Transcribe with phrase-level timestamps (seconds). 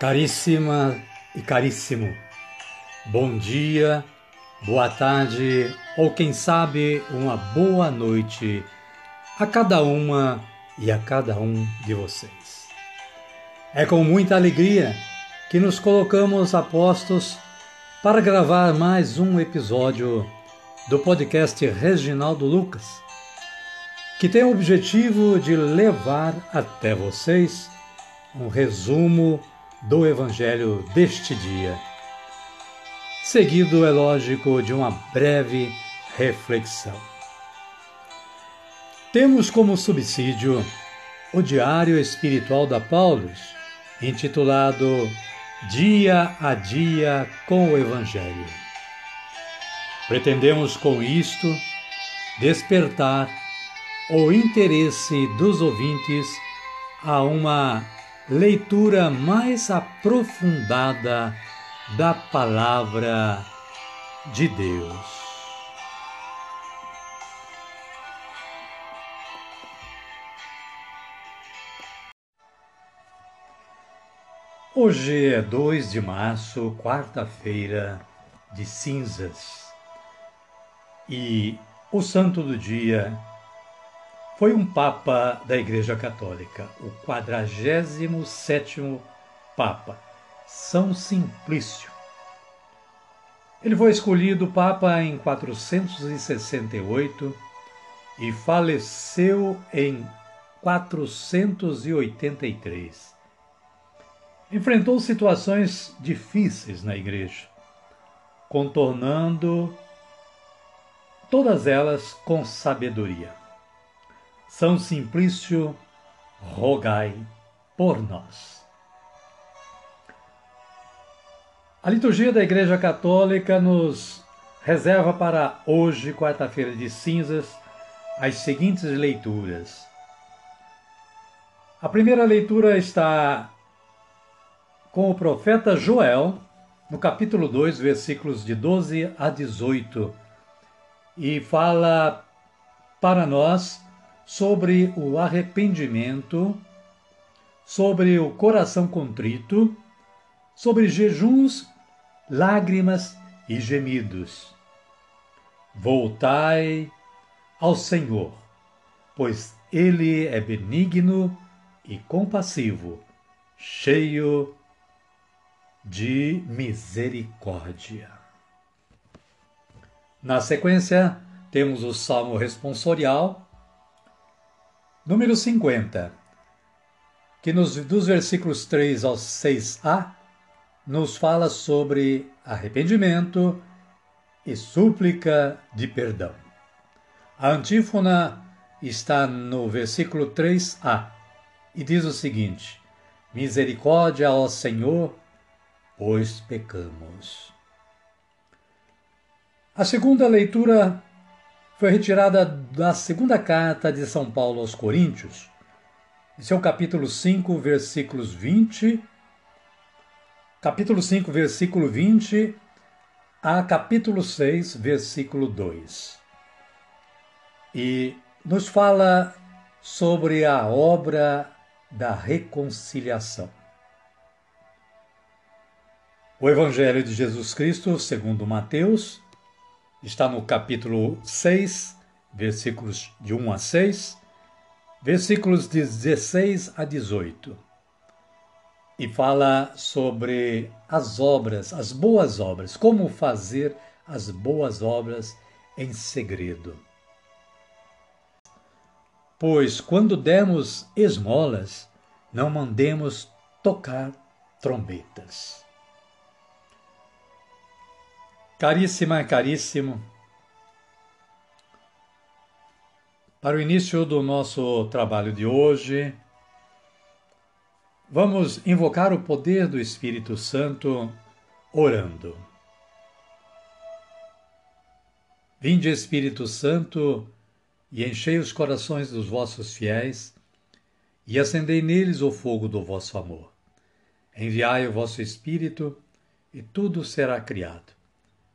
[0.00, 0.96] Caríssima
[1.36, 2.16] e caríssimo,
[3.04, 4.02] bom dia,
[4.62, 8.64] boa tarde ou quem sabe uma boa noite
[9.38, 10.42] a cada uma
[10.78, 12.66] e a cada um de vocês.
[13.74, 14.96] É com muita alegria
[15.50, 17.36] que nos colocamos a postos
[18.02, 20.26] para gravar mais um episódio
[20.88, 23.02] do podcast Reginaldo Lucas,
[24.18, 27.68] que tem o objetivo de levar até vocês
[28.34, 29.38] um resumo
[29.82, 31.78] do Evangelho deste dia.
[33.22, 35.72] Seguido, é lógico, de uma breve
[36.16, 36.98] reflexão.
[39.12, 40.64] Temos como subsídio
[41.32, 43.54] o Diário Espiritual da Paulus,
[44.02, 45.08] intitulado
[45.70, 48.46] Dia a Dia com o Evangelho.
[50.08, 51.46] Pretendemos com isto
[52.40, 53.28] despertar
[54.10, 56.26] o interesse dos ouvintes
[57.04, 57.84] a uma
[58.30, 61.34] leitura mais aprofundada
[61.96, 63.44] da Palavra
[64.26, 65.20] de Deus.
[74.76, 78.00] Hoje é 2 de março, quarta-feira
[78.54, 79.72] de cinzas,
[81.08, 81.58] e
[81.90, 83.12] o santo do dia
[84.40, 88.98] foi um Papa da Igreja Católica, o 47º
[89.54, 89.98] Papa,
[90.46, 91.90] São Simplício.
[93.62, 97.36] Ele foi escolhido Papa em 468
[98.18, 100.08] e faleceu em
[100.62, 103.14] 483.
[104.50, 107.46] Enfrentou situações difíceis na Igreja,
[108.48, 109.76] contornando
[111.30, 113.38] todas elas com sabedoria.
[114.50, 115.76] São Simplício,
[116.40, 117.14] rogai
[117.76, 118.60] por nós.
[121.80, 124.22] A liturgia da Igreja Católica nos
[124.62, 127.56] reserva para hoje, quarta-feira de cinzas,
[128.18, 129.86] as seguintes leituras.
[131.80, 133.50] A primeira leitura está
[134.90, 136.34] com o profeta Joel,
[136.90, 140.12] no capítulo 2, versículos de 12 a 18,
[141.16, 142.24] e fala
[143.00, 143.80] para nós
[144.24, 146.58] sobre o arrependimento,
[147.64, 149.76] sobre o coração contrito,
[150.54, 151.68] sobre jejuns,
[152.28, 153.16] lágrimas
[153.48, 154.54] e gemidos.
[155.74, 156.90] Voltai
[157.60, 158.32] ao Senhor,
[159.16, 161.36] pois Ele é benigno
[161.84, 163.02] e compassivo,
[163.56, 164.54] cheio
[165.84, 168.10] de misericórdia.
[170.22, 171.18] Na sequência,
[171.50, 173.49] temos o salmo responsorial
[175.06, 176.12] Número 50,
[177.42, 180.14] que nos, dos versículos 3 ao 6a
[180.86, 183.62] nos fala sobre arrependimento
[184.44, 186.34] e súplica de perdão.
[187.38, 188.44] A antífona
[188.82, 191.10] está no versículo 3a
[191.74, 192.78] e diz o seguinte:
[193.32, 195.18] Misericórdia ao Senhor,
[195.96, 197.54] pois pecamos.
[199.74, 201.02] A segunda leitura
[201.80, 205.48] foi retirada da segunda carta de São Paulo aos Coríntios,
[206.38, 209.02] seu capítulo 5, versículos 20,
[210.60, 212.54] capítulo 5, versículo 20
[213.42, 216.18] a capítulo 6, versículo 2.
[217.74, 218.14] E
[218.44, 219.34] nos fala
[219.80, 221.50] sobre a obra
[221.90, 223.48] da reconciliação.
[226.38, 229.22] O Evangelho de Jesus Cristo, segundo Mateus,
[230.02, 231.96] está no capítulo 6,
[232.32, 234.18] versículos de 1 a 6,
[235.02, 237.56] versículos de 16 a 18.
[238.98, 243.76] E fala sobre as obras, as boas obras, como fazer
[244.06, 245.34] as boas obras
[245.76, 246.78] em segredo.
[249.38, 251.88] Pois quando demos esmolas,
[252.32, 253.30] não mandemos
[253.62, 254.12] tocar
[254.60, 255.64] trombetas.
[258.60, 260.04] Caríssima, caríssimo,
[263.40, 266.14] para o início do nosso trabalho de hoje,
[268.10, 271.10] vamos invocar o poder do Espírito Santo
[271.72, 272.36] orando.
[275.58, 277.26] Vinde, Espírito Santo,
[277.90, 280.34] e enchei os corações dos vossos fiéis,
[281.26, 283.50] e acendei neles o fogo do vosso amor.
[284.36, 285.96] Enviai o vosso Espírito,
[286.52, 287.98] e tudo será criado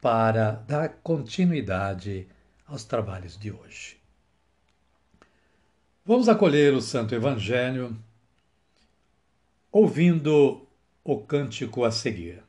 [0.00, 2.28] para dar continuidade
[2.66, 3.98] aos trabalhos de hoje.
[6.04, 7.96] Vamos acolher o Santo Evangelho
[9.70, 10.66] ouvindo
[11.04, 12.47] o cântico a seguir.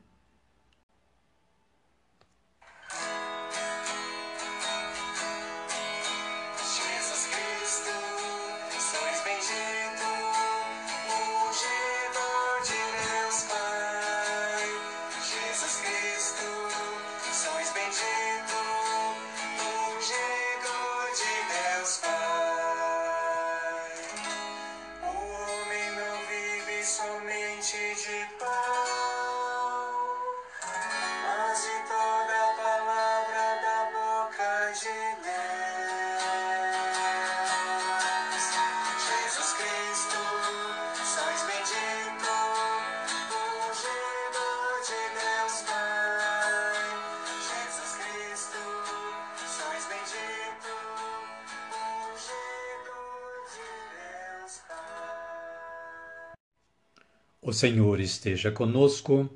[57.42, 59.26] O Senhor esteja conosco,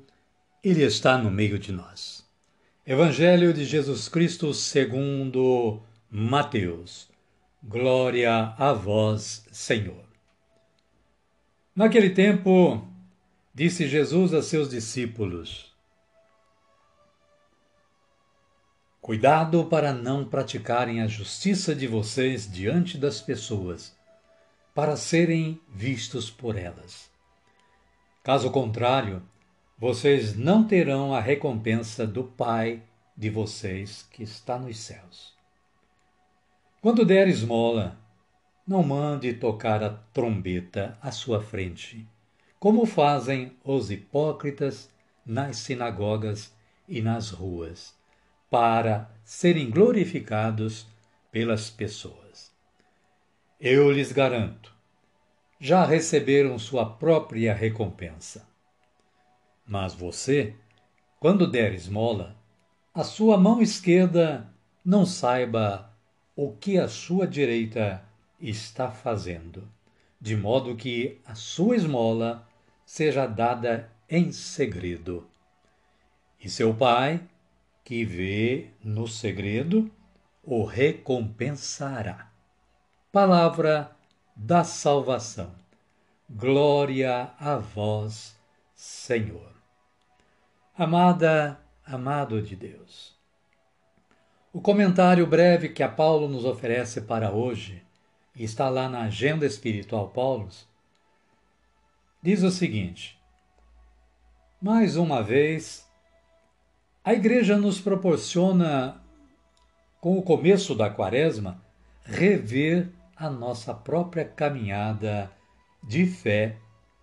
[0.63, 2.23] Ele está no meio de nós.
[2.85, 7.09] Evangelho de Jesus Cristo segundo Mateus.
[7.63, 10.05] Glória a vós, Senhor.
[11.75, 12.87] Naquele tempo,
[13.51, 15.73] disse Jesus a seus discípulos:
[19.01, 23.97] Cuidado para não praticarem a justiça de vocês diante das pessoas,
[24.75, 27.14] para serem vistos por elas.
[28.25, 29.21] Caso contrário,
[29.77, 32.81] vocês não terão a recompensa do Pai
[33.15, 35.35] de vocês que está nos céus.
[36.81, 37.95] Quando der esmola,
[38.67, 42.03] não mande tocar a trombeta à sua frente,
[42.59, 44.89] como fazem os hipócritas
[45.23, 46.51] nas sinagogas
[46.89, 47.93] e nas ruas,
[48.49, 50.87] para serem glorificados
[51.31, 52.51] pelas pessoas.
[53.59, 54.74] Eu lhes garanto,
[55.59, 58.47] já receberam sua própria recompensa.
[59.65, 60.55] Mas você,
[61.19, 62.35] quando der esmola,
[62.93, 64.49] a sua mão esquerda
[64.83, 65.91] não saiba
[66.35, 68.03] o que a sua direita
[68.39, 69.67] está fazendo,
[70.19, 72.47] de modo que a sua esmola
[72.85, 75.27] seja dada em segredo.
[76.39, 77.21] E seu pai,
[77.83, 79.89] que vê no segredo,
[80.43, 82.31] o recompensará.
[83.11, 83.94] Palavra
[84.35, 85.51] da salvação.
[86.29, 88.35] Glória a vós,
[88.75, 89.53] Senhor.
[90.77, 93.15] Amada, amado de Deus.
[94.51, 97.81] O comentário breve que a Paulo nos oferece para hoje,
[98.35, 100.67] e está lá na Agenda Espiritual Paulos,
[102.21, 103.17] diz o seguinte:
[104.61, 105.87] Mais uma vez,
[107.03, 109.01] a Igreja nos proporciona,
[110.01, 111.61] com o começo da Quaresma,
[112.03, 115.31] rever a nossa própria caminhada
[115.81, 116.57] de fé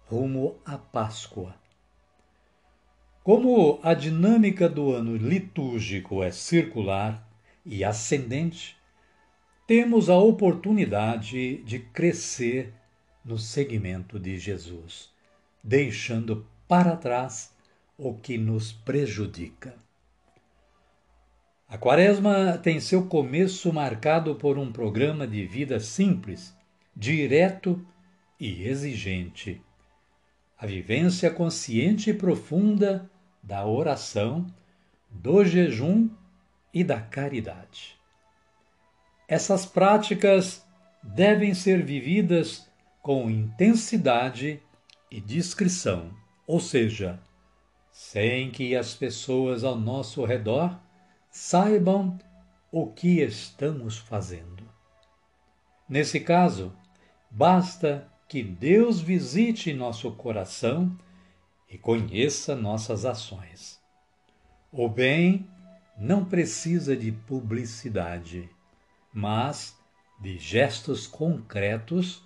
[0.07, 1.55] rumo à Páscoa.
[3.25, 7.27] Como a dinâmica do ano litúrgico é circular
[7.65, 8.77] e ascendente,
[9.67, 12.75] temos a oportunidade de crescer
[13.25, 15.11] no seguimento de Jesus,
[15.63, 17.55] deixando para trás
[17.97, 19.77] o que nos prejudica.
[21.73, 26.55] A Quaresma tem seu começo marcado por um programa de vida simples,
[26.95, 27.83] direto
[28.39, 29.59] e exigente.
[30.59, 33.11] A vivência consciente e profunda
[33.43, 34.47] da oração,
[35.09, 36.11] do jejum
[36.75, 37.97] e da caridade.
[39.27, 40.63] Essas práticas
[41.03, 44.61] devem ser vividas com intensidade
[45.11, 46.11] e discrição,
[46.47, 47.19] ou seja,
[47.91, 50.79] sem que as pessoas ao nosso redor
[51.33, 52.19] saibam
[52.71, 54.69] o que estamos fazendo.
[55.89, 56.77] Nesse caso,
[57.31, 60.95] basta que Deus visite nosso coração
[61.71, 63.81] e conheça nossas ações.
[64.71, 65.49] O bem
[65.97, 68.51] não precisa de publicidade,
[69.11, 69.75] mas
[70.21, 72.23] de gestos concretos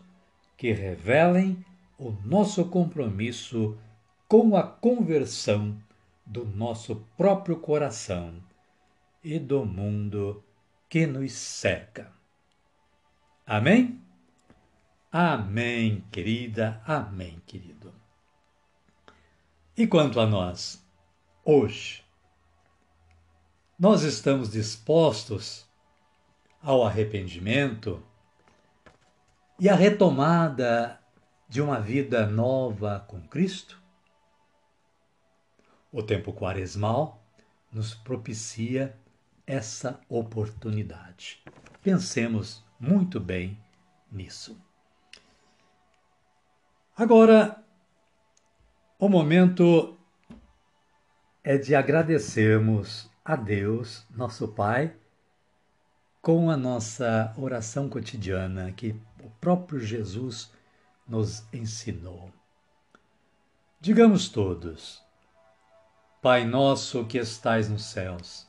[0.56, 1.64] que revelem
[1.96, 3.78] o nosso compromisso
[4.26, 5.80] com a conversão
[6.26, 8.42] do nosso próprio coração
[9.26, 10.44] e do mundo
[10.88, 12.12] que nos cerca.
[13.44, 14.00] Amém?
[15.10, 17.92] Amém, querida, amém, querido.
[19.76, 20.80] E quanto a nós,
[21.44, 22.04] hoje,
[23.76, 25.68] nós estamos dispostos
[26.62, 28.00] ao arrependimento
[29.58, 31.00] e à retomada
[31.48, 33.82] de uma vida nova com Cristo?
[35.90, 37.20] O tempo quaresmal
[37.72, 38.96] nos propicia
[39.46, 41.42] essa oportunidade.
[41.82, 43.58] Pensemos muito bem
[44.10, 44.60] nisso.
[46.96, 47.62] Agora,
[48.98, 49.96] o momento
[51.44, 54.94] é de agradecermos a Deus, nosso Pai,
[56.20, 60.50] com a nossa oração cotidiana que o próprio Jesus
[61.06, 62.32] nos ensinou.
[63.80, 65.04] Digamos todos:
[66.20, 68.48] Pai nosso que estais nos céus,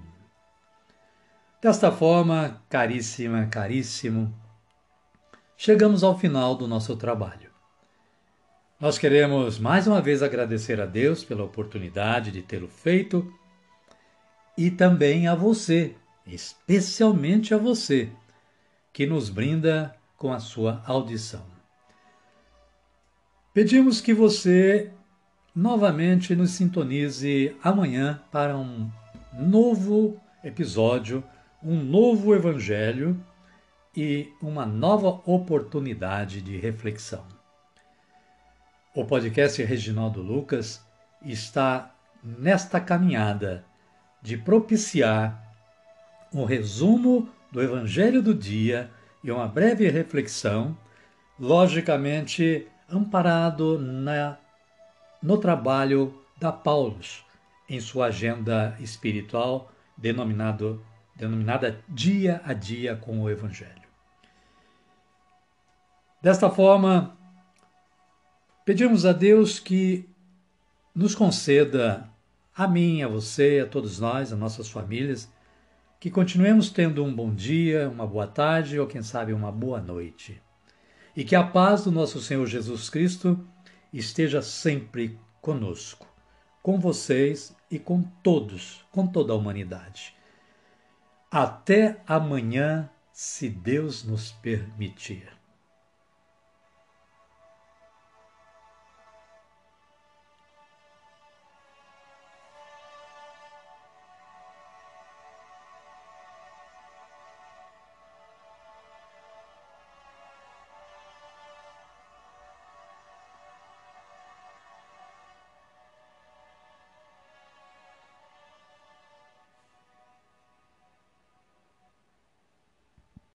[1.61, 4.33] Desta forma, caríssima, caríssimo,
[5.55, 7.51] chegamos ao final do nosso trabalho.
[8.79, 13.31] Nós queremos mais uma vez agradecer a Deus pela oportunidade de tê-lo feito
[14.57, 18.09] e também a você, especialmente a você,
[18.91, 21.45] que nos brinda com a sua audição.
[23.53, 24.91] Pedimos que você
[25.55, 28.89] novamente nos sintonize amanhã para um
[29.31, 31.23] novo episódio
[31.63, 33.23] um novo evangelho
[33.95, 37.25] e uma nova oportunidade de reflexão.
[38.95, 40.83] O podcast Reginaldo Lucas
[41.23, 43.63] está nesta caminhada
[44.21, 45.41] de propiciar
[46.33, 48.89] um resumo do evangelho do dia
[49.23, 50.75] e uma breve reflexão,
[51.39, 54.37] logicamente amparado na,
[55.21, 57.23] no trabalho da Paulus
[57.69, 60.83] em sua agenda espiritual denominado
[61.15, 63.81] denominada Dia a Dia com o Evangelho.
[66.21, 67.17] Desta forma,
[68.63, 70.07] pedimos a Deus que
[70.93, 72.09] nos conceda,
[72.55, 75.31] a mim, a você, a todos nós, a nossas famílias,
[75.99, 80.41] que continuemos tendo um bom dia, uma boa tarde ou, quem sabe, uma boa noite.
[81.15, 83.39] E que a paz do nosso Senhor Jesus Cristo
[83.93, 86.07] esteja sempre conosco,
[86.61, 90.15] com vocês e com todos, com toda a humanidade.
[91.33, 95.40] Até amanhã, se Deus nos permitir.